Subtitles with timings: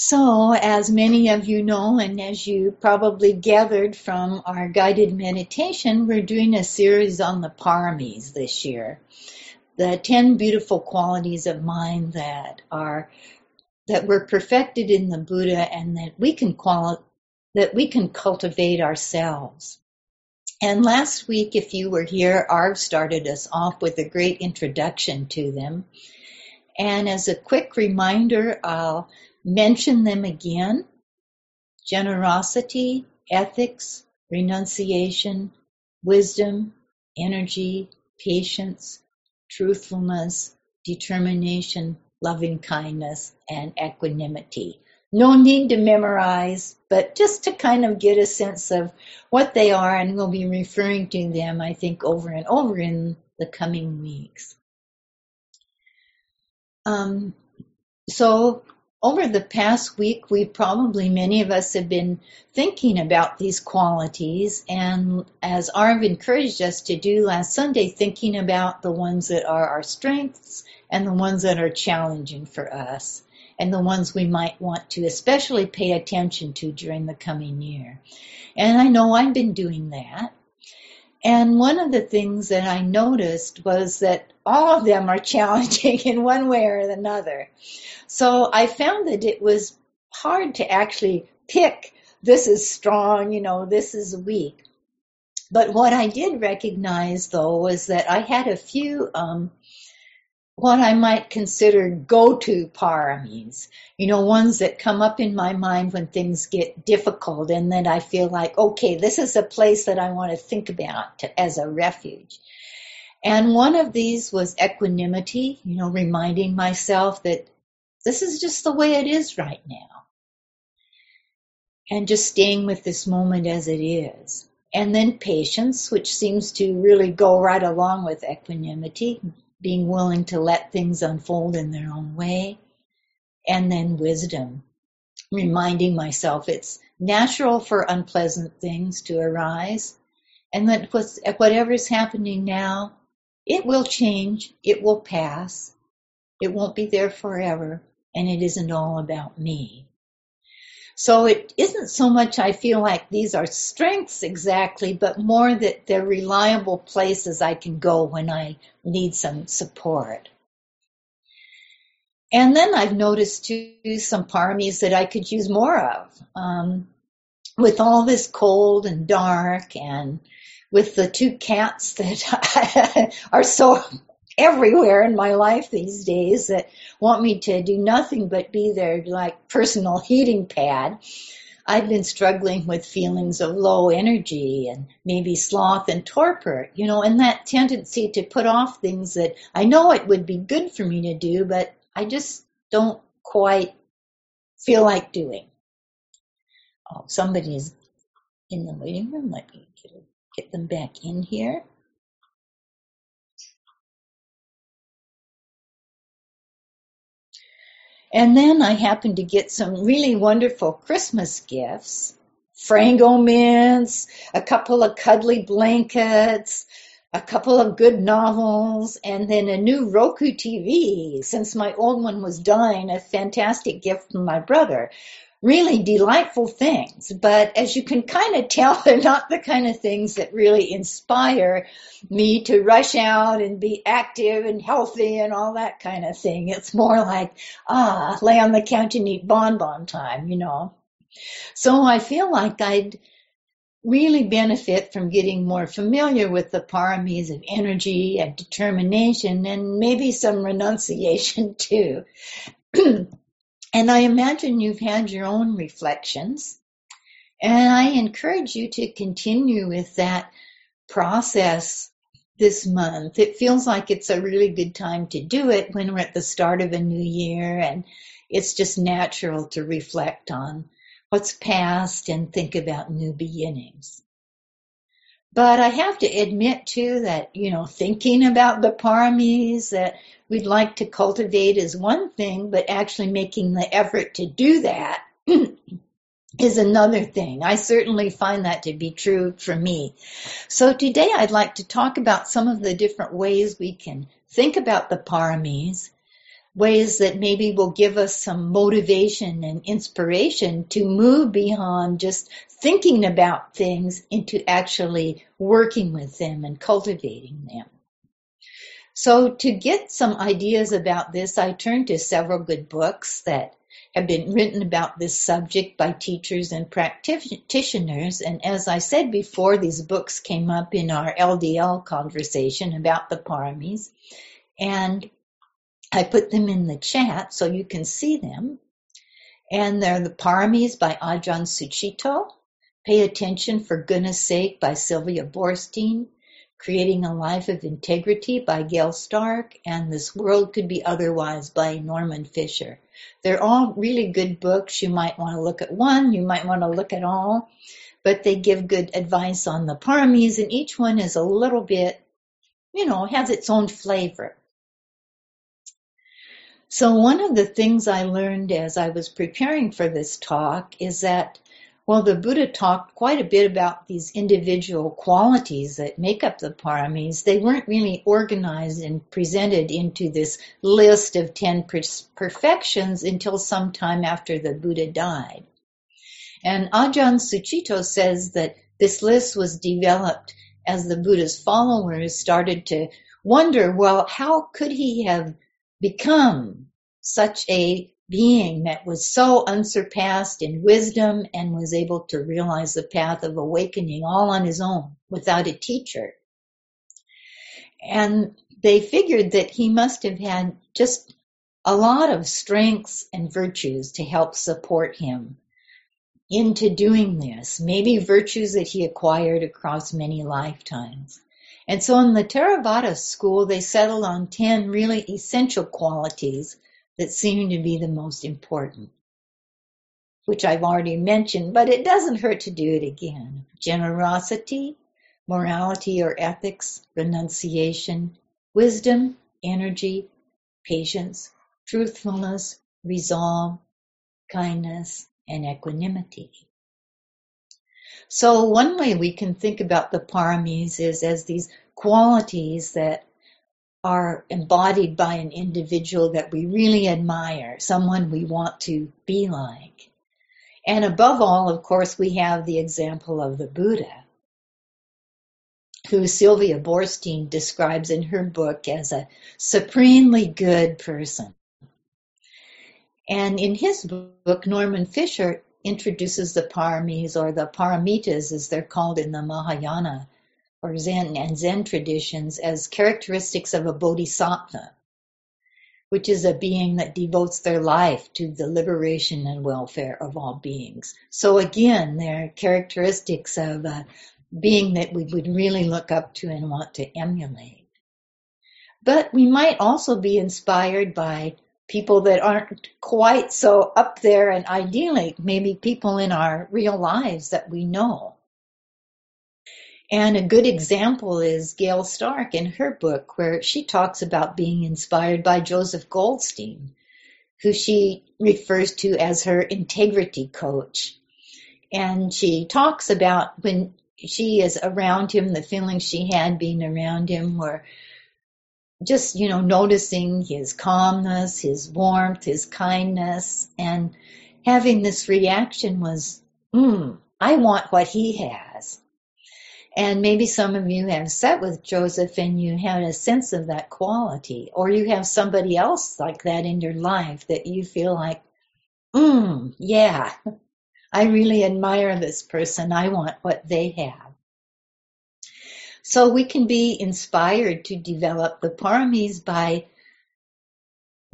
[0.00, 6.06] So, as many of you know, and as you probably gathered from our guided meditation,
[6.06, 9.00] we're doing a series on the paramis this year.
[9.76, 13.10] The 10 beautiful qualities of mind that are,
[13.88, 17.02] that were perfected in the Buddha and that we can quali-
[17.56, 19.80] that we can cultivate ourselves.
[20.62, 25.26] And last week, if you were here, Arv started us off with a great introduction
[25.30, 25.86] to them.
[26.78, 29.08] And as a quick reminder, I'll
[29.48, 30.84] mention them again.
[31.86, 35.52] Generosity, ethics, renunciation,
[36.04, 36.74] wisdom,
[37.16, 37.88] energy,
[38.18, 39.00] patience,
[39.50, 44.80] truthfulness, determination, loving kindness, and equanimity.
[45.10, 48.92] No need to memorize, but just to kind of get a sense of
[49.30, 53.16] what they are, and we'll be referring to them, I think, over and over in
[53.38, 54.54] the coming weeks.
[56.84, 57.34] Um,
[58.10, 58.62] so
[59.02, 62.18] over the past week, we probably, many of us have been
[62.52, 64.64] thinking about these qualities.
[64.68, 69.68] And as Arv encouraged us to do last Sunday, thinking about the ones that are
[69.68, 73.22] our strengths and the ones that are challenging for us
[73.58, 78.00] and the ones we might want to especially pay attention to during the coming year.
[78.56, 80.32] And I know I've been doing that.
[81.24, 85.98] And one of the things that I noticed was that all of them are challenging
[86.00, 87.48] in one way or another.
[88.06, 89.76] So I found that it was
[90.10, 94.64] hard to actually pick this is strong, you know, this is weak.
[95.50, 99.50] But what I did recognize though was that I had a few um,
[100.60, 105.92] what I might consider go-to paramis, you know, ones that come up in my mind
[105.92, 110.00] when things get difficult and then I feel like, okay, this is a place that
[110.00, 112.40] I want to think about to, as a refuge.
[113.22, 117.46] And one of these was equanimity, you know, reminding myself that
[118.04, 120.06] this is just the way it is right now.
[121.88, 124.48] And just staying with this moment as it is.
[124.74, 129.20] And then patience, which seems to really go right along with equanimity,
[129.60, 132.58] being willing to let things unfold in their own way,
[133.46, 134.62] and then wisdom,
[135.32, 139.96] reminding myself it's natural for unpleasant things to arise,
[140.54, 140.92] and that
[141.38, 142.92] whatever is happening now,
[143.46, 145.74] it will change, it will pass,
[146.40, 147.82] it won't be there forever,
[148.14, 149.87] and it isn't all about me.
[151.00, 155.86] So it isn't so much I feel like these are strengths exactly, but more that
[155.86, 160.28] they're reliable places I can go when I need some support.
[162.32, 166.20] And then I've noticed too some paramis that I could use more of.
[166.34, 166.88] Um,
[167.56, 170.18] with all this cold and dark and
[170.72, 173.84] with the two cats that are so
[174.38, 179.02] everywhere in my life these days that want me to do nothing but be their
[179.04, 180.98] like personal heating pad.
[181.66, 187.02] I've been struggling with feelings of low energy and maybe sloth and torpor, you know,
[187.02, 190.84] and that tendency to put off things that I know it would be good for
[190.84, 193.74] me to do, but I just don't quite
[194.58, 195.48] feel like doing.
[196.90, 197.74] Oh, somebody's
[198.48, 199.30] in the waiting room.
[199.30, 199.92] Let me get,
[200.36, 201.64] get them back in here.
[208.12, 212.14] And then I happened to get some really wonderful Christmas gifts.
[212.56, 216.66] Frango mints, a couple of cuddly blankets,
[217.12, 222.20] a couple of good novels, and then a new Roku TV since my old one
[222.20, 224.90] was dying, a fantastic gift from my brother
[225.40, 229.80] really delightful things, but as you can kind of tell, they're not the kind of
[229.80, 231.66] things that really inspire
[232.10, 236.48] me to rush out and be active and healthy and all that kind of thing.
[236.48, 237.36] It's more like,
[237.68, 240.74] ah, lay on the couch and eat bonbon time, you know.
[241.54, 242.98] So I feel like I'd
[243.84, 250.12] really benefit from getting more familiar with the paramis of energy and determination and maybe
[250.12, 252.04] some renunciation too.
[253.72, 256.58] And I imagine you've had your own reflections.
[257.40, 260.32] And I encourage you to continue with that
[260.88, 261.90] process
[262.38, 263.18] this month.
[263.18, 266.22] It feels like it's a really good time to do it when we're at the
[266.22, 267.84] start of a new year and
[268.30, 270.68] it's just natural to reflect on
[271.10, 274.02] what's past and think about new beginnings.
[275.32, 279.96] But I have to admit too that, you know, thinking about the paramis that
[280.28, 285.02] we'd like to cultivate is one thing, but actually making the effort to do that
[286.38, 287.42] is another thing.
[287.42, 289.94] I certainly find that to be true for me.
[290.48, 294.56] So today I'd like to talk about some of the different ways we can think
[294.56, 295.90] about the paramis,
[296.58, 302.28] ways that maybe will give us some motivation and inspiration to move beyond just
[302.60, 307.66] thinking about things into actually working with them and cultivating them.
[308.92, 313.54] So to get some ideas about this, I turned to several good books that
[313.94, 318.20] have been written about this subject by teachers and practitioners.
[318.20, 323.16] And as I said before, these books came up in our LDL conversation about the
[323.16, 323.90] paramis.
[324.58, 325.08] And
[325.90, 328.58] I put them in the chat so you can see them.
[329.50, 332.28] And they're the Paramis by Ajahn Sucitto,
[332.84, 336.08] Pay Attention for Goodness Sake by Sylvia Boorstein,
[336.58, 341.78] Creating a Life of Integrity by Gail Stark, and This World Could Be Otherwise by
[341.78, 342.78] Norman Fischer.
[343.22, 344.82] They're all really good books.
[344.82, 347.48] You might want to look at one, you might want to look at all,
[348.02, 351.98] but they give good advice on the paramis, and each one is a little bit,
[352.74, 354.37] you know, has its own flavor.
[356.68, 361.00] So one of the things I learned as I was preparing for this talk is
[361.00, 361.38] that
[361.88, 366.50] well, the Buddha talked quite a bit about these individual qualities that make up the
[366.50, 367.24] paramis.
[367.24, 371.64] They weren't really organized and presented into this list of 10
[372.14, 375.44] perfections until some time after the Buddha died.
[376.44, 380.34] And Ajahn Sucitto says that this list was developed
[380.66, 382.88] as the Buddha's followers started to
[383.24, 385.32] wonder, well, how could he have
[385.80, 386.66] become
[387.00, 392.82] such a being that was so unsurpassed in wisdom and was able to realize the
[392.82, 396.14] path of awakening all on his own without a teacher.
[397.82, 401.14] And they figured that he must have had just
[401.64, 405.36] a lot of strengths and virtues to help support him
[406.30, 411.20] into doing this, maybe virtues that he acquired across many lifetimes.
[411.68, 416.56] And so in the Theravada school, they settled on 10 really essential qualities
[416.96, 418.90] that seem to be the most important,
[420.24, 423.44] which I've already mentioned, but it doesn't hurt to do it again.
[423.60, 424.78] Generosity,
[425.28, 428.16] morality or ethics, renunciation,
[428.54, 430.08] wisdom, energy,
[430.64, 431.30] patience,
[431.66, 433.58] truthfulness, resolve,
[434.32, 436.47] kindness, and equanimity.
[438.06, 443.06] So one way we can think about the paramis is as these qualities that
[443.84, 449.90] are embodied by an individual that we really admire, someone we want to be like.
[450.66, 454.04] And above all, of course, we have the example of the Buddha,
[455.88, 459.08] who Sylvia Boorstein describes in her book as a
[459.38, 461.34] supremely good person.
[463.08, 468.98] And in his book, Norman Fischer introduces the paramis or the paramitas as they're called
[468.98, 470.08] in the Mahayana
[470.62, 474.72] or Zen and Zen traditions as characteristics of a bodhisattva,
[475.90, 480.34] which is a being that devotes their life to the liberation and welfare of all
[480.34, 480.94] beings.
[481.10, 483.86] So again, they're characteristics of a
[484.38, 487.66] being that we would really look up to and want to emulate.
[488.82, 491.36] But we might also be inspired by
[491.68, 497.30] people that aren't quite so up there and ideally maybe people in our real lives
[497.30, 498.18] that we know
[499.90, 504.64] and a good example is Gail Stark in her book, where she talks about being
[504.64, 506.74] inspired by Joseph Goldstein,
[507.42, 510.94] who she refers to as her integrity coach.
[511.72, 517.08] And she talks about when she is around him, the feelings she had being around
[517.08, 517.64] him were
[518.82, 523.94] just, you know, noticing his calmness, his warmth, his kindness, and
[524.44, 528.80] having this reaction was, hmm, I want what he has.
[529.76, 533.48] And maybe some of you have sat with Joseph and you had a sense of
[533.48, 537.94] that quality, or you have somebody else like that in your life that you feel
[537.94, 538.22] like,
[538.94, 540.12] mm, yeah,
[540.92, 542.72] I really admire this person.
[542.72, 544.07] I want what they have.
[545.90, 549.64] So we can be inspired to develop the paramis by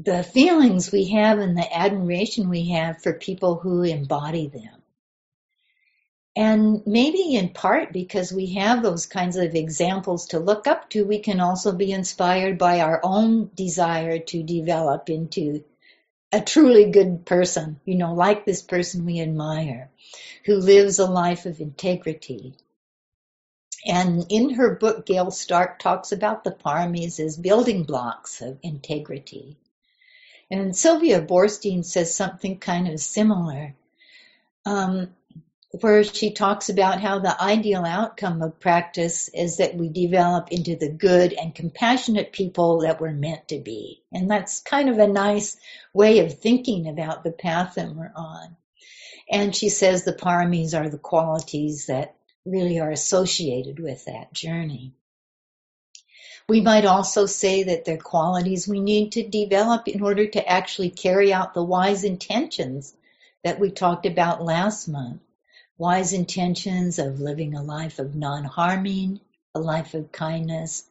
[0.00, 4.82] the feelings we have and the admiration we have for people who embody them.
[6.34, 11.04] And maybe in part because we have those kinds of examples to look up to,
[11.04, 15.62] we can also be inspired by our own desire to develop into
[16.32, 19.90] a truly good person, you know, like this person we admire,
[20.46, 22.56] who lives a life of integrity.
[23.84, 29.56] And in her book, Gail Stark talks about the paramis as building blocks of integrity.
[30.50, 33.74] And Sylvia Boorstein says something kind of similar.
[34.64, 35.14] Um,
[35.80, 40.76] where she talks about how the ideal outcome of practice is that we develop into
[40.76, 44.02] the good and compassionate people that we're meant to be.
[44.12, 45.56] And that's kind of a nice
[45.92, 48.56] way of thinking about the path that we're on.
[49.28, 52.14] And she says the paramis are the qualities that
[52.44, 54.92] really are associated with that journey.
[56.48, 60.90] We might also say that they're qualities we need to develop in order to actually
[60.90, 62.94] carry out the wise intentions
[63.42, 65.20] that we talked about last month
[65.78, 69.20] wise intentions of living a life of non-harming,
[69.54, 70.84] a life of kindness,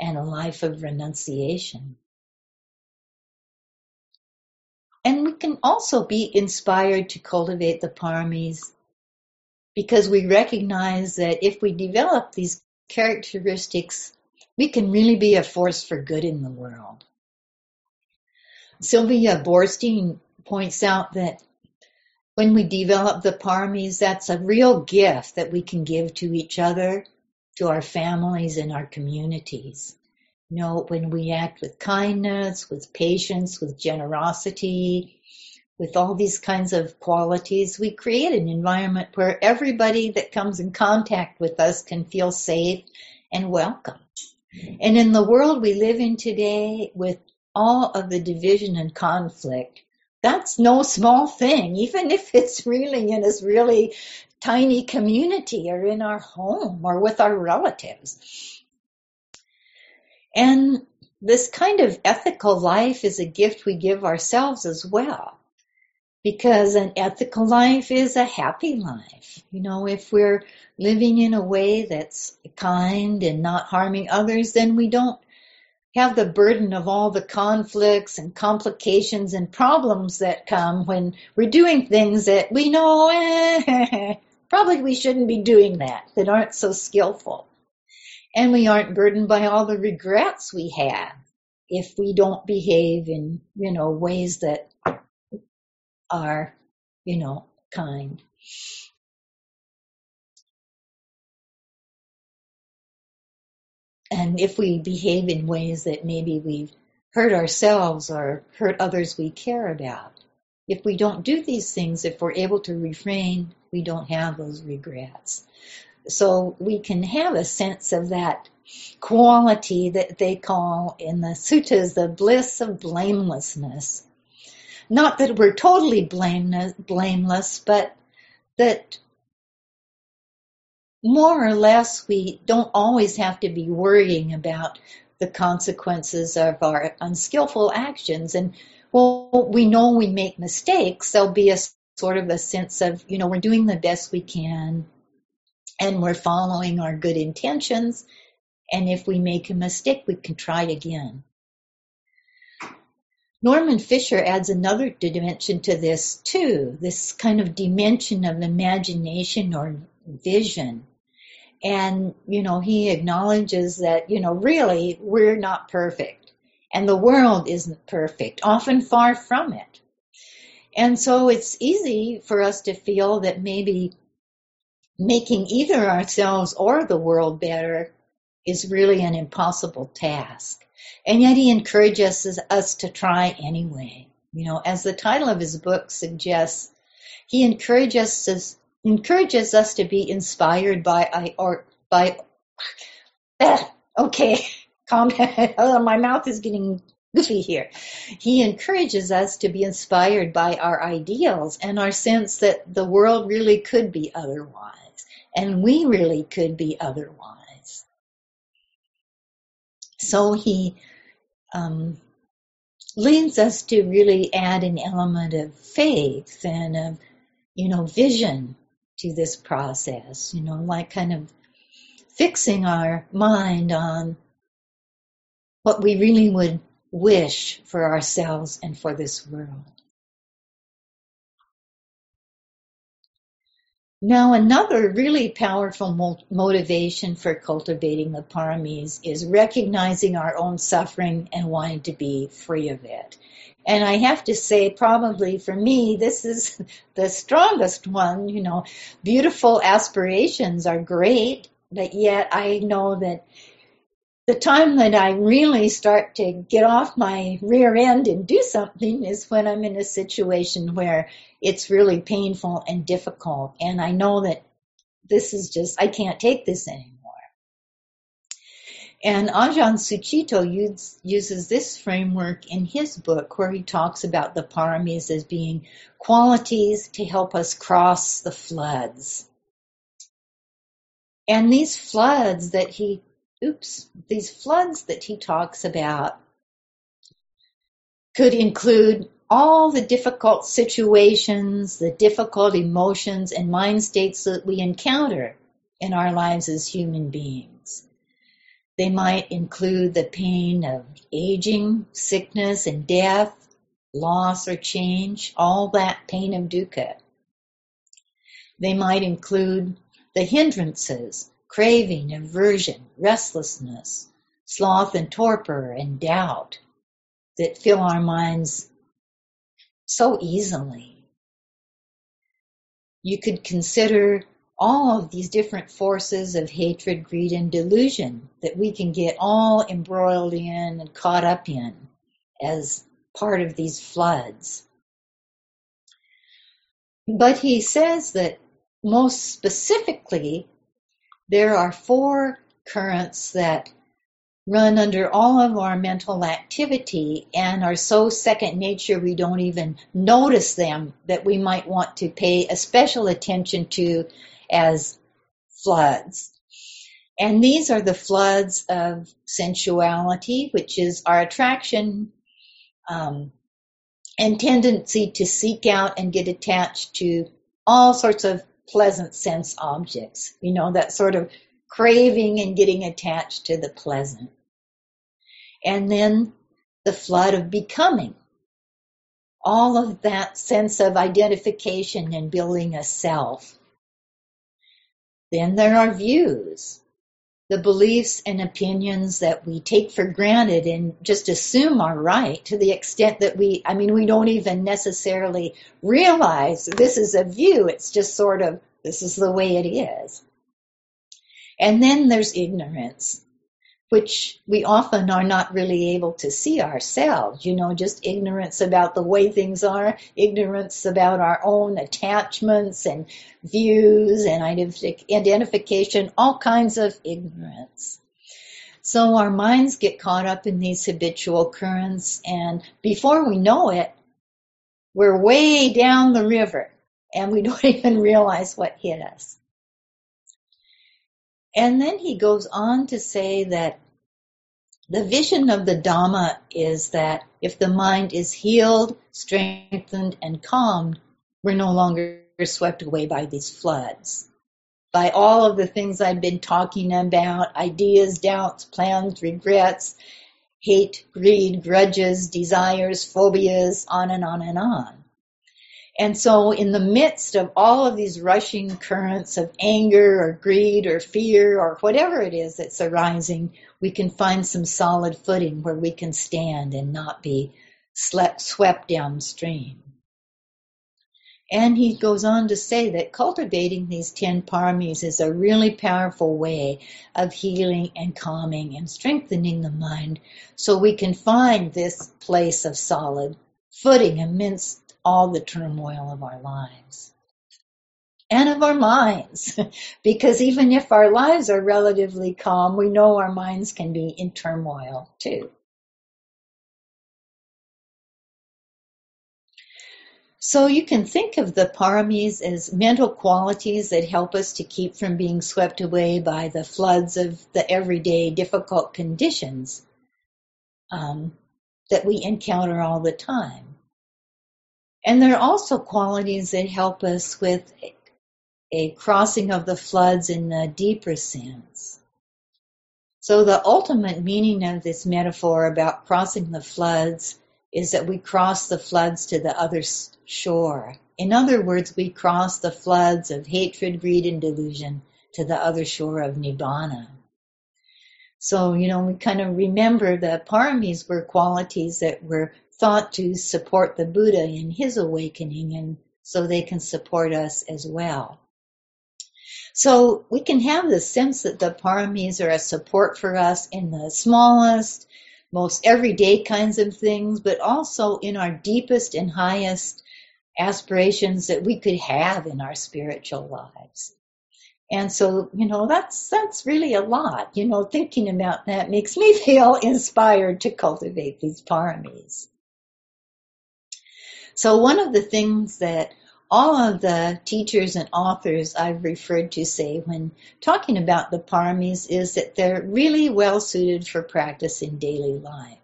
[0.00, 1.96] and a life of renunciation.
[5.04, 8.72] And we can also be inspired to cultivate the paramis
[9.76, 14.12] because we recognize that if we develop these characteristics,
[14.56, 17.04] we can really be a force for good in the world.
[18.80, 21.42] Sylvia Boorstein points out that
[22.34, 26.58] when we develop the paramis, that's a real gift that we can give to each
[26.58, 27.04] other,
[27.56, 29.96] to our families and our communities.
[30.50, 35.20] You know, when we act with kindness, with patience, with generosity,
[35.78, 40.72] with all these kinds of qualities, we create an environment where everybody that comes in
[40.72, 42.84] contact with us can feel safe
[43.32, 43.98] and welcome.
[44.80, 47.18] And in the world we live in today, with
[47.54, 49.82] all of the division and conflict,
[50.22, 53.94] that's no small thing, even if it's really in this really
[54.40, 58.64] tiny community or in our home or with our relatives.
[60.34, 60.86] And
[61.20, 65.35] this kind of ethical life is a gift we give ourselves as well.
[66.26, 69.44] Because an ethical life is a happy life.
[69.52, 70.42] You know, if we're
[70.76, 75.20] living in a way that's kind and not harming others, then we don't
[75.94, 81.48] have the burden of all the conflicts and complications and problems that come when we're
[81.48, 84.14] doing things that we know eh,
[84.50, 87.46] probably we shouldn't be doing that, that aren't so skillful.
[88.34, 91.12] And we aren't burdened by all the regrets we have
[91.68, 94.72] if we don't behave in, you know, ways that
[96.10, 96.54] are,
[97.04, 98.22] you know, kind.
[104.10, 106.72] And if we behave in ways that maybe we've
[107.12, 110.12] hurt ourselves or hurt others we care about,
[110.68, 114.62] if we don't do these things, if we're able to refrain, we don't have those
[114.62, 115.46] regrets.
[116.08, 118.48] So we can have a sense of that
[119.00, 124.04] quality that they call in the suttas the bliss of blamelessness.
[124.88, 127.96] Not that we're totally blameless, but
[128.56, 128.98] that
[131.02, 134.78] more or less we don't always have to be worrying about
[135.18, 138.34] the consequences of our unskillful actions.
[138.34, 138.54] And
[138.92, 141.12] well, we know we make mistakes.
[141.12, 141.58] There'll be a
[141.96, 144.86] sort of a sense of, you know, we're doing the best we can
[145.80, 148.06] and we're following our good intentions.
[148.70, 151.24] And if we make a mistake, we can try again.
[153.42, 159.76] Norman Fischer adds another dimension to this too, this kind of dimension of imagination or
[160.06, 160.86] vision.
[161.62, 166.32] And, you know, he acknowledges that, you know, really we're not perfect
[166.72, 169.80] and the world isn't perfect, often far from it.
[170.76, 173.94] And so it's easy for us to feel that maybe
[174.98, 177.94] making either ourselves or the world better
[178.46, 180.65] is really an impossible task.
[181.06, 184.08] And yet he encourages us to try anyway.
[184.32, 186.70] You know, as the title of his book suggests,
[187.26, 192.18] he encourages us encourages us to be inspired by or by
[193.40, 193.64] eh,
[193.98, 194.46] okay
[194.88, 195.10] calm
[195.58, 196.80] oh, my mouth is getting
[197.14, 197.70] goofy here.
[198.20, 203.28] He encourages us to be inspired by our ideals and our sense that the world
[203.28, 204.74] really could be otherwise.
[205.34, 207.45] And we really could be otherwise
[210.06, 210.76] so he
[211.54, 211.98] um,
[212.96, 216.98] leads us to really add an element of faith and of
[217.54, 218.56] you know vision
[218.98, 221.32] to this process, you know, like kind of
[222.16, 224.16] fixing our mind on
[225.62, 226.60] what we really would
[226.90, 229.64] wish for ourselves and for this world.
[234.02, 241.46] Now, another really powerful motivation for cultivating the paramis is recognizing our own suffering and
[241.46, 243.16] wanting to be free of it.
[243.66, 246.60] And I have to say, probably for me, this is
[246.94, 248.28] the strongest one.
[248.28, 248.64] You know,
[249.02, 253.24] beautiful aspirations are great, but yet I know that
[254.26, 259.04] the time that I really start to get off my rear end and do something
[259.04, 261.08] is when I'm in a situation where
[261.40, 263.54] it's really painful and difficult.
[263.60, 264.42] And I know that
[265.08, 266.92] this is just, I can't take this anymore.
[269.04, 274.42] And Ajahn Sucitto use, uses this framework in his book where he talks about the
[274.42, 275.68] paramis as being
[275.98, 279.28] qualities to help us cross the floods.
[281.28, 283.02] And these floods that he
[283.44, 286.18] oops, these floods that he talks about
[288.14, 295.36] could include all the difficult situations, the difficult emotions and mind states that we encounter
[295.80, 297.86] in our lives as human beings.
[298.78, 303.34] They might include the pain of aging, sickness and death,
[303.92, 306.94] loss or change, all that pain of dukkha.
[308.58, 309.76] They might include
[310.14, 314.10] the hindrances craving, aversion, restlessness,
[314.44, 316.58] sloth and torpor and doubt
[317.38, 318.68] that fill our minds
[319.86, 321.02] so easily.
[323.02, 324.24] You could consider
[324.58, 329.64] all of these different forces of hatred, greed, and delusion that we can get all
[329.66, 331.74] embroiled in and caught up in
[332.42, 332.84] as
[333.18, 334.62] part of these floods.
[337.08, 338.40] But he says that
[338.84, 340.50] most specifically,
[341.28, 343.68] there are four currents that
[344.46, 349.76] run under all of our mental activity and are so second nature we don't even
[349.92, 354.04] notice them that we might want to pay a special attention to
[354.50, 354.98] as
[355.64, 356.30] floods.
[357.18, 362.12] And these are the floods of sensuality, which is our attraction
[362.88, 363.32] um,
[364.18, 367.26] and tendency to seek out and get attached to
[367.66, 370.34] all sorts of pleasant sense objects.
[370.40, 371.30] You know, that sort of
[371.68, 374.30] craving and getting attached to the pleasant.
[375.64, 376.32] And then
[376.84, 378.14] the flood of becoming.
[379.44, 383.58] All of that sense of identification and building a self.
[385.32, 386.80] Then there are views,
[387.48, 392.58] the beliefs and opinions that we take for granted and just assume are right to
[392.58, 397.68] the extent that we, I mean, we don't even necessarily realize this is a view.
[397.68, 400.22] It's just sort of, this is the way it is.
[401.60, 403.24] And then there's ignorance,
[403.88, 408.94] which we often are not really able to see ourselves, you know, just ignorance about
[408.94, 413.06] the way things are, ignorance about our own attachments and
[413.44, 418.00] views and identification, all kinds of ignorance.
[418.82, 423.92] So our minds get caught up in these habitual currents and before we know it,
[424.94, 426.70] we're way down the river
[427.14, 429.38] and we don't even realize what hit us.
[431.56, 433.80] And then he goes on to say that
[434.90, 441.00] the vision of the Dhamma is that if the mind is healed, strengthened, and calmed,
[441.42, 444.28] we're no longer swept away by these floods.
[444.92, 449.96] By all of the things I've been talking about, ideas, doubts, plans, regrets,
[450.60, 455.04] hate, greed, grudges, desires, phobias, on and on and on.
[455.98, 460.86] And so in the midst of all of these rushing currents of anger or greed
[460.86, 465.74] or fear or whatever it is that's arising, we can find some solid footing where
[465.74, 467.54] we can stand and not be
[467.94, 469.82] slept, swept downstream.
[471.50, 476.36] And he goes on to say that cultivating these 10 paramis is a really powerful
[476.36, 476.80] way
[477.14, 480.18] of healing and calming and strengthening the mind
[480.56, 483.36] so we can find this place of solid
[483.70, 487.14] footing amidst all the turmoil of our lives
[488.28, 489.58] and of our minds.
[490.02, 494.32] because even if our lives are relatively calm, we know our minds can be in
[494.32, 495.50] turmoil too.
[500.40, 504.96] So you can think of the paramis as mental qualities that help us to keep
[504.96, 509.86] from being swept away by the floods of the everyday difficult conditions
[510.90, 511.32] um,
[511.90, 513.75] that we encounter all the time.
[515.06, 517.72] And there are also qualities that help us with
[518.72, 522.00] a crossing of the floods in a deeper sense.
[523.20, 527.38] So the ultimate meaning of this metaphor about crossing the floods
[527.72, 529.82] is that we cross the floods to the other
[530.24, 530.96] shore.
[531.16, 535.02] In other words, we cross the floods of hatred, greed, and delusion
[535.34, 537.06] to the other shore of Nibbana.
[538.38, 543.34] So, you know, we kind of remember the paramis were qualities that were thought to
[543.34, 548.40] support the Buddha in his awakening and so they can support us as well.
[549.72, 553.90] So we can have the sense that the paramis are a support for us in
[553.90, 555.06] the smallest,
[555.52, 560.02] most everyday kinds of things, but also in our deepest and highest
[560.58, 564.14] aspirations that we could have in our spiritual lives.
[564.90, 567.56] And so, you know, that's, that's really a lot.
[567.56, 572.48] You know, thinking about that makes me feel inspired to cultivate these paramis.
[574.56, 576.12] So one of the things that
[576.50, 582.08] all of the teachers and authors I've referred to say when talking about the paramis
[582.08, 585.76] is that they're really well suited for practice in daily life.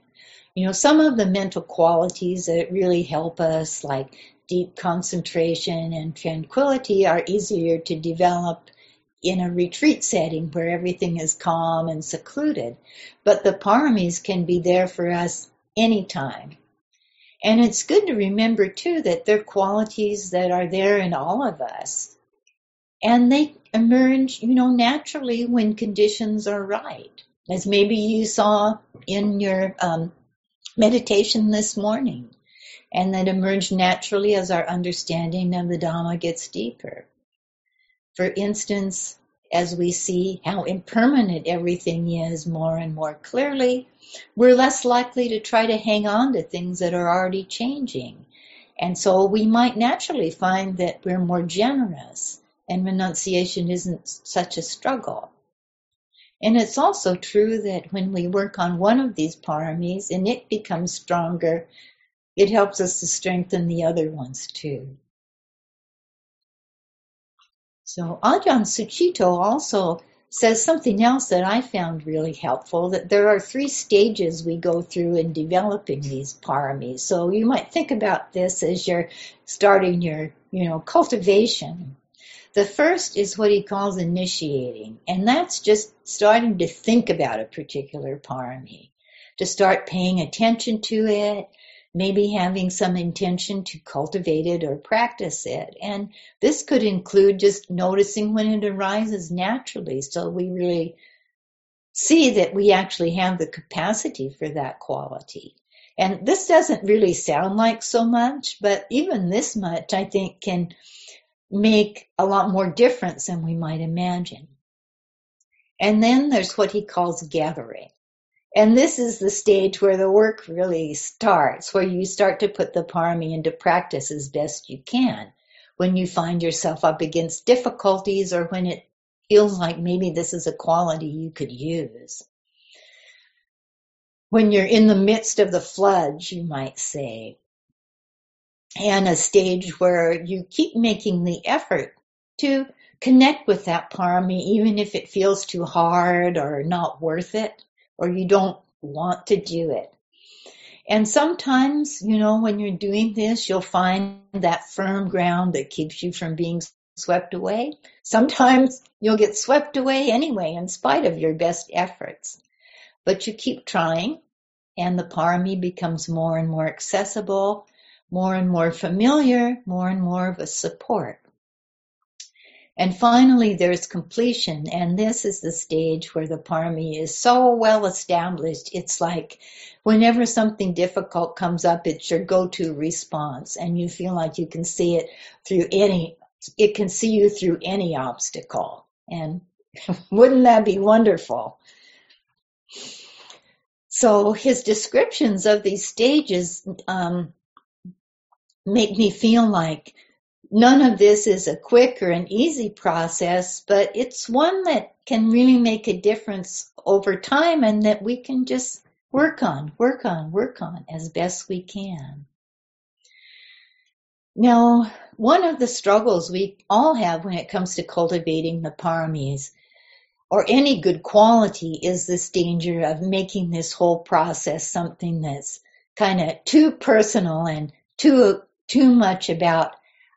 [0.54, 4.16] You know, some of the mental qualities that really help us, like
[4.48, 8.70] deep concentration and tranquility, are easier to develop
[9.22, 12.78] in a retreat setting where everything is calm and secluded.
[13.22, 16.56] But the paramis can be there for us anytime.
[17.42, 21.61] And it's good to remember too that they're qualities that are there in all of
[21.61, 22.16] us.
[23.02, 27.11] And they emerge, you know, naturally when conditions are right.
[27.50, 30.12] As maybe you saw in your um,
[30.76, 32.31] meditation this morning.
[32.94, 37.07] And that emerge naturally as our understanding of the Dhamma gets deeper.
[38.14, 39.18] For instance,
[39.52, 43.86] as we see how impermanent everything is more and more clearly,
[44.34, 48.26] we're less likely to try to hang on to things that are already changing.
[48.78, 54.62] And so we might naturally find that we're more generous and renunciation isn't such a
[54.62, 55.30] struggle.
[56.42, 60.48] And it's also true that when we work on one of these paramis and it
[60.48, 61.68] becomes stronger,
[62.36, 64.96] it helps us to strengthen the other ones too.
[67.94, 73.38] So Ajahn Sucitto also says something else that I found really helpful, that there are
[73.38, 77.00] three stages we go through in developing these paramis.
[77.00, 79.11] So you might think about this as you're
[79.44, 81.96] starting your, you know, cultivation.
[82.55, 87.44] The first is what he calls initiating, and that's just starting to think about a
[87.44, 88.88] particular parami,
[89.37, 91.50] to start paying attention to it,
[91.94, 95.76] maybe having some intention to cultivate it or practice it.
[95.83, 100.00] And this could include just noticing when it arises naturally.
[100.00, 100.96] So we really
[101.92, 105.55] see that we actually have the capacity for that quality.
[105.98, 110.74] And this doesn't really sound like so much, but even this much I think can
[111.50, 114.48] make a lot more difference than we might imagine.
[115.78, 117.90] And then there's what he calls gathering.
[118.54, 122.74] And this is the stage where the work really starts, where you start to put
[122.74, 125.32] the parami into practice as best you can.
[125.78, 128.86] When you find yourself up against difficulties or when it
[129.30, 132.22] feels like maybe this is a quality you could use.
[134.28, 137.38] When you're in the midst of the floods, you might say,
[138.78, 141.94] and a stage where you keep making the effort
[142.38, 142.66] to
[143.00, 147.64] connect with that parami, even if it feels too hard or not worth it
[148.02, 149.94] or you don't want to do it.
[150.88, 156.02] And sometimes, you know, when you're doing this, you'll find that firm ground that keeps
[156.02, 156.60] you from being
[156.96, 157.74] swept away.
[158.02, 162.42] Sometimes you'll get swept away anyway, in spite of your best efforts.
[163.04, 164.20] But you keep trying,
[164.76, 167.68] and the parami becomes more and more accessible,
[168.10, 171.20] more and more familiar, more and more of a support.
[172.76, 174.68] And finally, there's completion.
[174.68, 178.70] And this is the stage where the parami is so well established.
[178.72, 179.38] It's like
[179.82, 183.56] whenever something difficult comes up, it's your go-to response.
[183.56, 185.11] And you feel like you can see it
[185.46, 186.16] through any,
[186.56, 188.87] it can see you through any obstacle.
[189.08, 189.42] And
[190.11, 191.58] wouldn't that be wonderful?
[193.90, 197.35] So his descriptions of these stages um,
[198.64, 199.94] make me feel like
[200.52, 205.30] none of this is a quick or an easy process, but it's one that can
[205.30, 210.30] really make a difference over time and that we can just work on, work on,
[210.30, 212.26] work on as best we can.
[214.36, 219.50] Now, one of the struggles we all have when it comes to cultivating the paramis
[220.30, 225.60] or any good quality is this danger of making this whole process something that's
[225.96, 229.74] kind of too personal and too too much about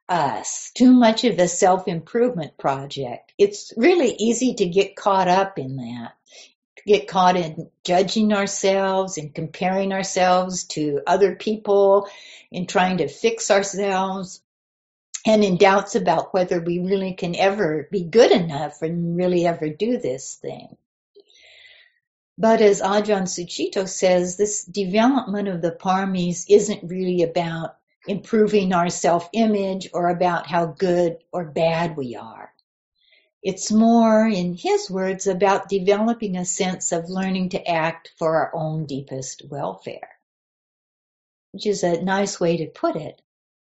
[0.08, 3.34] us, too much of a self-improvement project.
[3.38, 6.14] It's really easy to get caught up in that,
[6.86, 12.08] get caught in judging ourselves and comparing ourselves to other people
[12.52, 14.42] in trying to fix ourselves
[15.26, 19.70] and in doubts about whether we really can ever be good enough and really ever
[19.70, 20.78] do this thing.
[22.38, 28.90] But as Ajahn Sucitto says, this development of the paramis isn't really about improving our
[28.90, 32.54] self image or about how good or bad we are.
[33.44, 38.52] It's more, in his words, about developing a sense of learning to act for our
[38.56, 40.10] own deepest welfare,
[41.52, 43.22] which is a nice way to put it,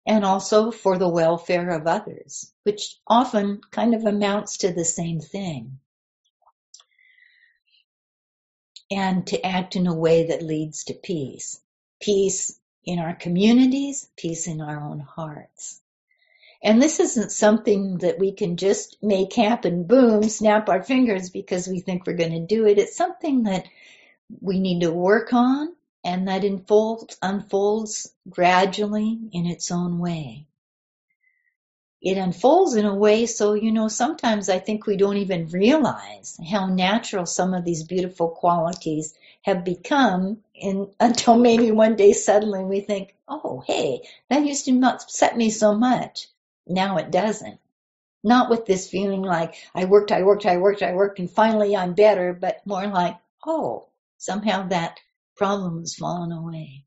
[0.07, 5.19] and also for the welfare of others, which often kind of amounts to the same
[5.19, 5.79] thing.
[8.89, 11.61] And to act in a way that leads to peace.
[12.01, 15.81] Peace in our communities, peace in our own hearts.
[16.61, 21.67] And this isn't something that we can just make happen, boom, snap our fingers because
[21.67, 22.77] we think we're going to do it.
[22.77, 23.65] It's something that
[24.41, 30.45] we need to work on and that unfolds, unfolds gradually in its own way.
[32.01, 36.37] It unfolds in a way so, you know, sometimes I think we don't even realize
[36.49, 42.63] how natural some of these beautiful qualities have become in, until maybe one day suddenly
[42.63, 46.27] we think, oh, hey, that used to upset me so much.
[46.67, 47.59] Now it doesn't.
[48.23, 51.75] Not with this feeling like I worked, I worked, I worked, I worked, and finally
[51.75, 54.99] I'm better, but more like, oh, somehow that
[55.37, 56.83] problem has fallen away.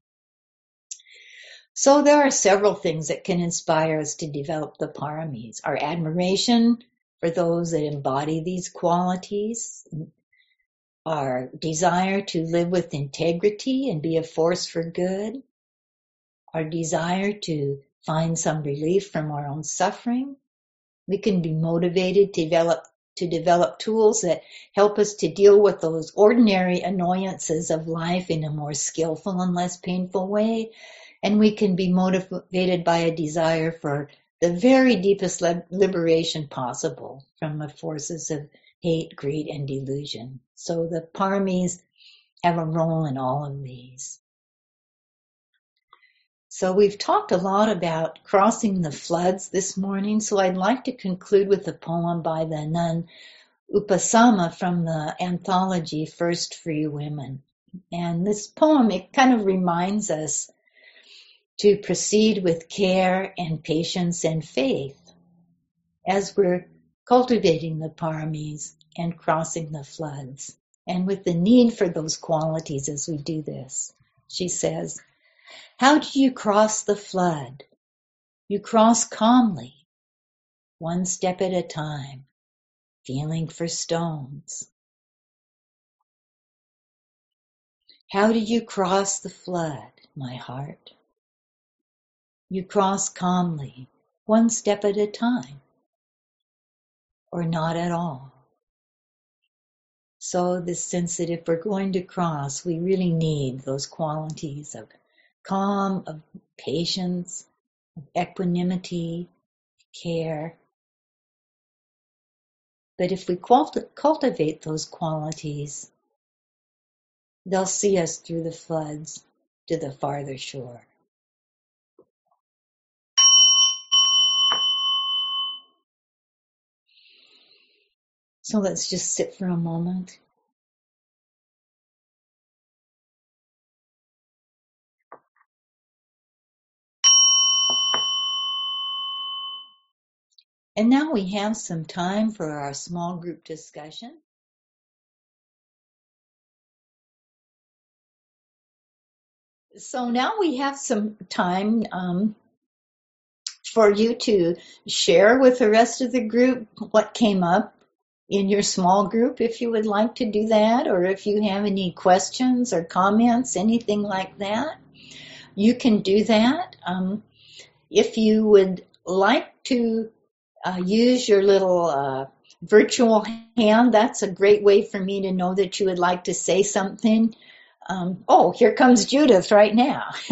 [1.74, 5.60] So there are several things that can inspire us to develop the paramis.
[5.64, 6.78] Our admiration
[7.20, 9.86] for those that embody these qualities,
[11.04, 15.42] our desire to live with integrity and be a force for good,
[16.54, 20.36] our desire to find some relief from our own suffering.
[21.06, 22.84] We can be motivated to develop
[23.16, 28.42] to develop tools that help us to deal with those ordinary annoyances of life in
[28.42, 30.70] a more skillful and less painful way.
[31.22, 34.08] And we can be motivated by a desire for
[34.40, 38.48] the very deepest liberation possible from the forces of
[38.82, 40.40] hate, greed, and delusion.
[40.54, 41.80] So the paramis
[42.42, 44.18] have a role in all of these.
[46.48, 50.92] So we've talked a lot about crossing the floods this morning, so I'd like to
[50.92, 53.08] conclude with a poem by the nun
[53.74, 57.42] Upasama from the anthology First Free Women.
[57.90, 60.50] And this poem, it kind of reminds us
[61.60, 65.00] to proceed with care and patience and faith
[66.06, 66.68] as we're
[67.04, 73.08] cultivating the paramis and crossing the floods, and with the need for those qualities as
[73.08, 73.92] we do this.
[74.28, 75.00] She says,
[75.78, 77.64] how do you cross the flood?
[78.48, 79.74] You cross calmly,
[80.78, 82.26] one step at a time,
[83.06, 84.68] feeling for stones.
[88.10, 90.90] How do you cross the flood, my heart?
[92.50, 93.88] You cross calmly,
[94.26, 95.61] one step at a time,
[97.32, 98.30] or not at all.
[100.18, 104.88] So, this sense that if we're going to cross, we really need those qualities of
[105.42, 106.22] calm, of
[106.56, 107.44] patience,
[107.96, 109.28] of equanimity,
[109.92, 110.56] care.
[112.98, 115.90] But if we cultivate those qualities,
[117.44, 119.24] they'll see us through the floods
[119.66, 120.86] to the farther shore.
[128.52, 130.18] So let's just sit for a moment.
[140.76, 144.18] And now we have some time for our small group discussion.
[149.78, 152.36] So now we have some time um,
[153.64, 157.81] for you to share with the rest of the group what came up
[158.28, 161.64] in your small group if you would like to do that, or if you have
[161.64, 164.78] any questions or comments, anything like that.
[165.54, 166.76] You can do that.
[166.86, 167.22] Um,
[167.90, 170.10] if you would like to
[170.64, 172.26] uh, use your little uh,
[172.62, 173.92] virtual hand.
[173.92, 177.34] That's a great way for me to know that you would like to say something.
[177.88, 180.10] Um, oh, here comes Judith right now.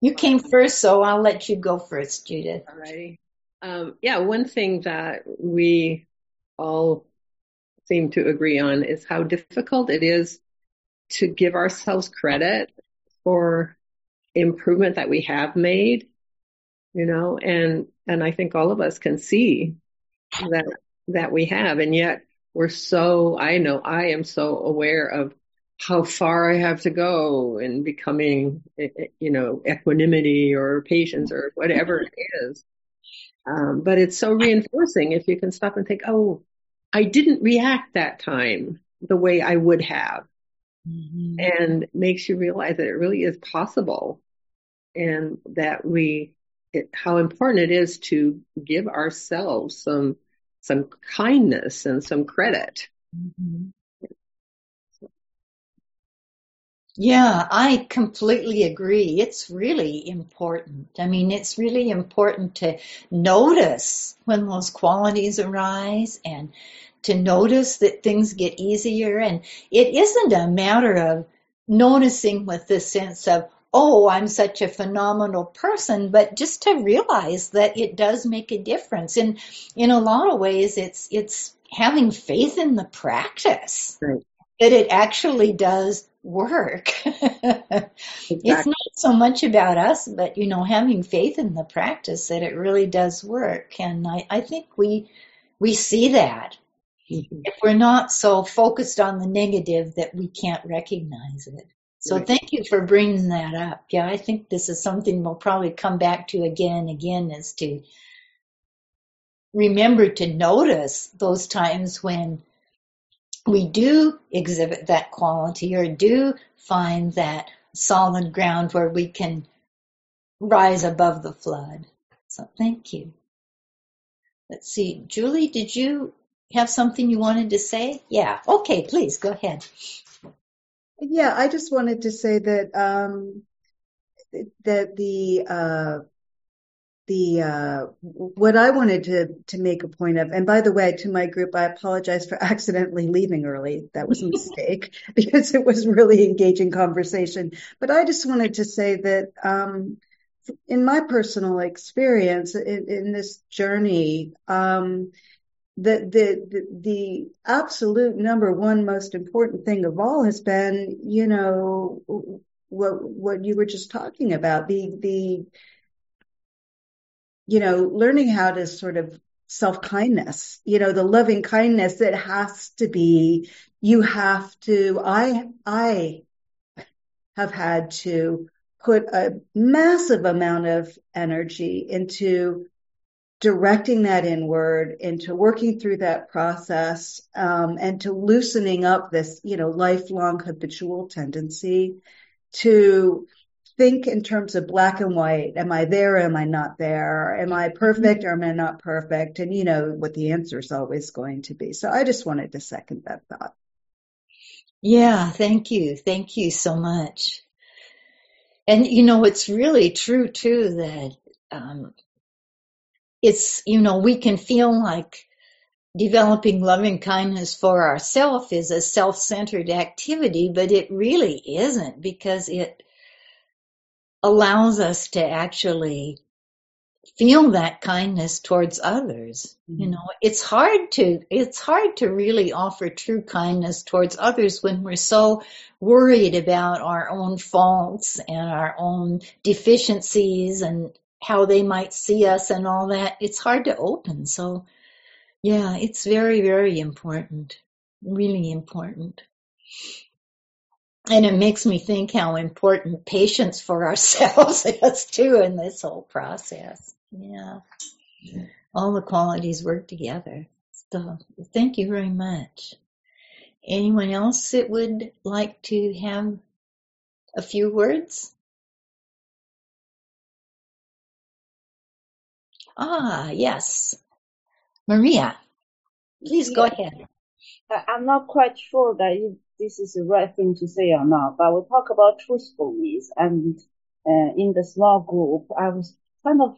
[0.00, 2.64] you came first, so I'll let you go first, Judith.
[2.66, 3.18] Alrighty.
[3.62, 6.06] Um, yeah, one thing that we
[6.56, 7.06] all
[7.86, 10.40] seem to agree on is how difficult it is
[11.10, 12.72] to give ourselves credit
[13.24, 13.76] for
[14.34, 16.08] improvement that we have made
[16.94, 19.76] you know, and, and I think all of us can see
[20.32, 20.64] that,
[21.08, 21.78] that we have.
[21.78, 22.22] And yet
[22.54, 25.34] we're so, I know I am so aware of
[25.78, 28.62] how far I have to go in becoming,
[29.20, 32.64] you know, equanimity or patience or whatever it is.
[33.46, 36.42] Um, but it's so reinforcing if you can stop and think, oh,
[36.92, 40.26] I didn't react that time the way I would have.
[40.88, 41.36] Mm-hmm.
[41.40, 44.20] And makes you realize that it really is possible
[44.94, 46.32] and that we
[46.72, 50.16] it, how important it is to give ourselves some
[50.60, 52.88] some kindness and some credit.
[53.16, 53.68] Mm-hmm.
[56.98, 59.20] Yeah, I completely agree.
[59.20, 60.88] It's really important.
[60.98, 62.78] I mean, it's really important to
[63.10, 66.52] notice when those qualities arise and
[67.02, 69.18] to notice that things get easier.
[69.18, 71.26] And it isn't a matter of
[71.68, 77.50] noticing with the sense of, oh, I'm such a phenomenal person, but just to realize
[77.50, 79.18] that it does make a difference.
[79.18, 79.38] And
[79.74, 83.98] in a lot of ways, it's, it's having faith in the practice.
[84.00, 84.22] Right.
[84.60, 86.90] That it actually does work.
[87.06, 87.90] exactly.
[88.28, 92.42] It's not so much about us, but you know, having faith in the practice that
[92.42, 93.78] it really does work.
[93.78, 95.10] And I, I think we
[95.58, 96.56] we see that.
[97.10, 97.42] Mm-hmm.
[97.44, 101.66] If we're not so focused on the negative that we can't recognize it.
[102.00, 102.26] So right.
[102.26, 103.84] thank you for bringing that up.
[103.90, 107.52] Yeah, I think this is something we'll probably come back to again and again is
[107.54, 107.82] to
[109.54, 112.42] remember to notice those times when
[113.46, 119.46] we do exhibit that quality or do find that solid ground where we can
[120.40, 121.86] rise above the flood.
[122.28, 123.12] So thank you.
[124.50, 125.04] Let's see.
[125.06, 126.14] Julie, did you
[126.52, 128.02] have something you wanted to say?
[128.08, 128.40] Yeah.
[128.46, 129.66] Okay, please go ahead.
[131.00, 133.42] Yeah, I just wanted to say that um,
[134.64, 135.98] that the uh,
[137.06, 140.92] the uh, what I wanted to to make a point of, and by the way,
[140.98, 143.88] to my group, I apologize for accidentally leaving early.
[143.94, 147.52] That was a mistake because it was really engaging conversation.
[147.80, 149.98] But I just wanted to say that um,
[150.68, 155.12] in my personal experience in, in this journey, um,
[155.76, 161.26] the, the the the absolute number one most important thing of all has been, you
[161.26, 162.02] know,
[162.68, 165.44] what what you were just talking about the the
[167.46, 172.14] you know, learning how to sort of self kindness, you know, the loving kindness that
[172.14, 176.22] has to be, you have to, I, I
[177.36, 178.48] have had to
[178.84, 182.66] put a massive amount of energy into
[183.40, 189.56] directing that inward, into working through that process, um, and to loosening up this, you
[189.56, 191.96] know, lifelong habitual tendency
[192.52, 193.26] to
[193.76, 195.52] think in terms of black and white.
[195.56, 196.16] Am I there?
[196.18, 197.38] Am I not there?
[197.40, 199.38] Am I perfect or am I not perfect?
[199.38, 201.72] And you know what the answer is always going to be.
[201.72, 203.54] So I just wanted to second that thought.
[204.82, 205.96] Yeah, thank you.
[205.96, 207.42] Thank you so much.
[208.66, 211.16] And you know, it's really true too that
[211.52, 211.94] um,
[213.22, 215.26] it's, you know, we can feel like
[215.96, 222.82] developing loving kindness for ourselves is a self-centered activity, but it really isn't because it
[224.22, 226.18] allows us to actually
[227.18, 229.56] feel that kindness towards others.
[229.70, 229.82] Mm-hmm.
[229.82, 234.82] You know, it's hard to, it's hard to really offer true kindness towards others when
[234.82, 235.42] we're so
[235.80, 240.90] worried about our own faults and our own deficiencies and
[241.22, 243.16] how they might see us and all that.
[243.20, 244.26] It's hard to open.
[244.26, 244.66] So
[245.42, 247.58] yeah, it's very, very important.
[248.02, 249.22] Really important.
[251.08, 256.02] And it makes me think how important patience for ourselves is too in this whole
[256.02, 256.94] process.
[257.12, 257.60] Yeah.
[258.74, 260.46] All the qualities work together.
[260.92, 261.18] So
[261.52, 262.74] thank you very much.
[263.66, 266.38] Anyone else that would like to have
[267.36, 268.34] a few words?
[272.76, 273.96] Ah, yes.
[274.86, 275.36] Maria,
[276.24, 277.06] please go ahead.
[277.70, 281.54] I'm not quite sure that this is the right thing to say or not, but
[281.54, 283.58] we talk about truthfulness and
[284.06, 286.54] uh, in the small group, I was kind of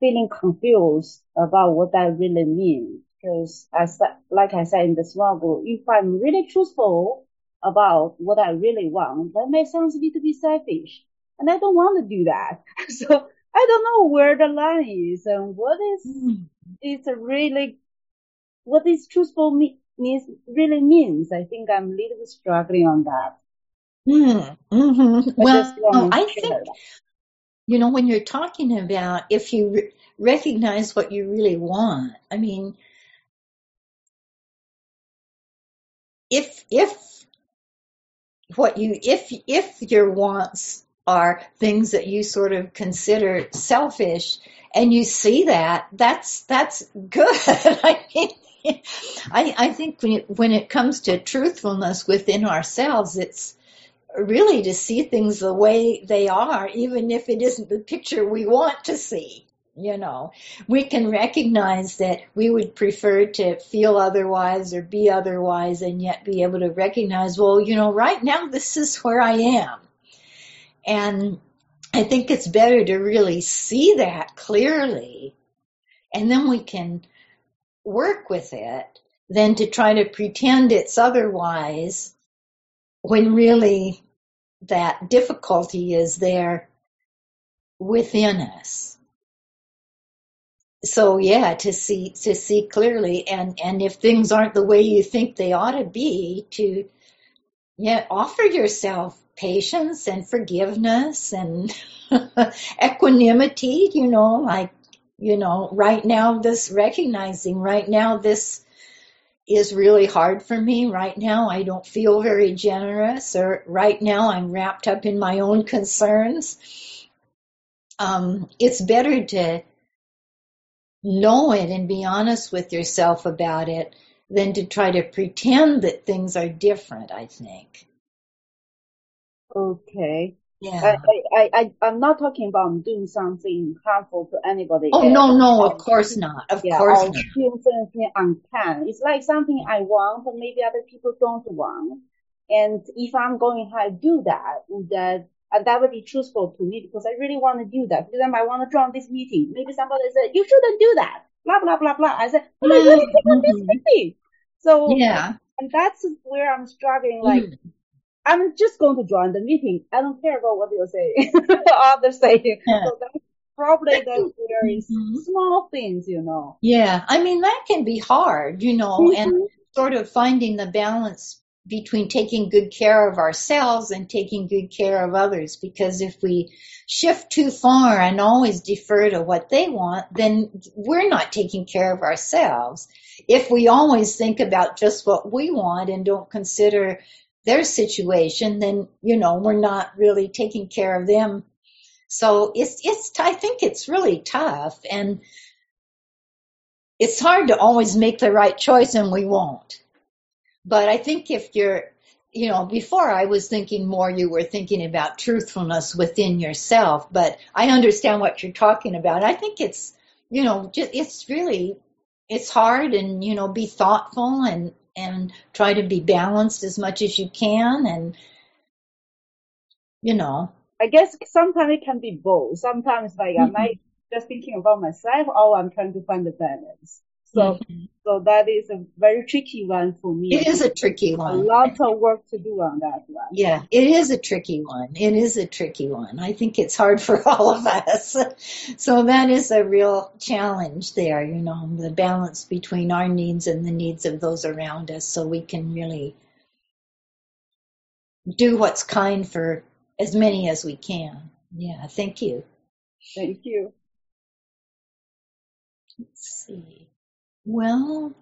[0.00, 3.00] feeling confused about what that really means.
[3.20, 3.98] Because as
[4.30, 7.26] like I said in the small group, if I'm really truthful
[7.64, 11.02] about what I really want, that may sound a little bit selfish.
[11.40, 12.62] And I don't want to do that.
[12.88, 13.06] so
[13.54, 16.44] I don't know where the line is and what is, mm.
[16.80, 17.78] it's really,
[18.62, 21.32] what is truthful me, really means.
[21.32, 23.38] I think I'm a little bit struggling on that.
[24.08, 24.56] Mm,
[25.36, 26.66] Well, I think
[27.66, 32.14] you know when you're talking about if you re- recognize what you really want.
[32.30, 32.76] I mean,
[36.30, 37.26] if if
[38.56, 44.38] what you if if your wants are things that you sort of consider selfish
[44.74, 48.30] and you see that that's that's good i mean
[49.32, 53.54] I, I think when it, when it comes to truthfulness within ourselves, it's
[54.16, 58.46] really to see things the way they are, even if it isn't the picture we
[58.46, 59.44] want to see.
[59.76, 60.32] You know,
[60.66, 66.24] we can recognize that we would prefer to feel otherwise or be otherwise and yet
[66.24, 69.78] be able to recognize, well, you know, right now this is where I am.
[70.84, 71.38] And
[71.94, 75.36] I think it's better to really see that clearly
[76.12, 77.02] and then we can
[77.84, 78.86] work with it
[79.30, 82.14] than to try to pretend it's otherwise
[83.02, 84.02] when really
[84.62, 86.68] that difficulty is there
[87.78, 88.96] within us.
[90.84, 95.02] So yeah, to see to see clearly and and if things aren't the way you
[95.02, 96.88] think they ought to be to
[97.78, 101.72] yeah, offer yourself patience and forgiveness and
[102.82, 104.72] equanimity, you know, like
[105.18, 108.64] you know, right now this recognizing right now this
[109.48, 110.86] is really hard for me.
[110.86, 115.40] Right now, I don't feel very generous, or right now, I'm wrapped up in my
[115.40, 116.58] own concerns.
[117.98, 119.62] Um, it's better to
[121.02, 123.96] know it and be honest with yourself about it
[124.30, 127.88] than to try to pretend that things are different, I think.
[129.54, 130.38] Okay.
[130.60, 130.96] Yeah.
[131.08, 134.90] I, I, I, I'm not talking about doing something harmful to anybody.
[134.92, 135.12] Oh, else.
[135.12, 136.50] no, no, of course not.
[136.50, 137.24] Of yeah, course or not.
[137.34, 138.88] doing something unkind.
[138.88, 142.00] It's like something I want, but maybe other people don't want.
[142.50, 146.80] And if I'm going to do that, that and that would be truthful to me
[146.80, 148.06] because I really want to do that.
[148.10, 149.52] For example, I want to join this meeting.
[149.54, 151.24] Maybe somebody said, you shouldn't do that.
[151.44, 152.16] Blah, blah, blah, blah.
[152.18, 153.66] I said, but I really want this Mhm.
[153.68, 154.14] meeting.
[154.58, 155.34] So, Yeah.
[155.58, 157.22] and that's where I'm struggling.
[157.22, 157.58] Like, Mm.
[158.28, 159.84] I'm just going to join the meeting.
[159.92, 161.32] I don't care about what you're saying,
[161.92, 162.60] others say.
[162.66, 162.84] Yeah.
[162.84, 163.24] So that's
[163.56, 164.04] probably that
[164.48, 165.16] there is Mhm.
[165.24, 166.58] small things, you know.
[166.60, 167.04] Yeah.
[167.08, 169.16] I mean, that can be hard, you know, Mhm.
[169.16, 169.32] and
[169.74, 175.04] sort of finding the balance between taking good care of ourselves and taking good care
[175.06, 175.56] of others.
[175.56, 176.50] Because if we
[176.86, 181.92] shift too far and always defer to what they want, then we're not taking care
[181.94, 182.88] of ourselves.
[183.28, 187.00] If we always think about just what we want and don't consider
[187.44, 191.44] their situation, then, you know, we're not really taking care of them.
[192.08, 195.20] So it's, it's, I think it's really tough and
[196.98, 199.82] it's hard to always make the right choice and we won't.
[200.64, 201.84] But I think if you're,
[202.32, 207.38] you know, before I was thinking more, you were thinking about truthfulness within yourself, but
[207.54, 209.24] I understand what you're talking about.
[209.24, 209.94] I think it's,
[210.28, 211.76] you know, just, it's really,
[212.28, 217.02] it's hard and, you know, be thoughtful and, and try to be balanced as much
[217.02, 218.16] as you can and,
[220.02, 222.58] you know, I guess sometimes it can be both.
[222.58, 224.16] Sometimes like am I mm-hmm.
[224.16, 227.02] just thinking about myself or I'm trying to find the balance.
[227.34, 227.88] So Mhm.
[228.04, 230.34] so that is a very tricky one for me.
[230.34, 231.40] it is a tricky one.
[231.40, 233.28] a lot of work to do on that one.
[233.32, 234.96] Yeah, it is a tricky one.
[234.96, 236.18] It is a tricky one.
[236.18, 238.16] I think it's hard for all of us.
[238.78, 243.66] So that is a real challenge there, you know, the balance between our needs and
[243.66, 246.14] the needs of those around us so we can really
[248.36, 249.64] do what's kind for
[249.98, 251.30] as many as we can.
[251.54, 252.44] Yeah, thank you.
[253.14, 253.72] Thank you.
[255.98, 256.87] Let's see.
[257.50, 258.12] Well,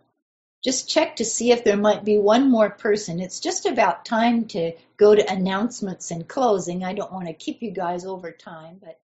[0.62, 3.18] just check to see if there might be one more person.
[3.18, 6.84] It's just about time to go to announcements and closing.
[6.84, 9.00] I don't want to keep you guys over time, but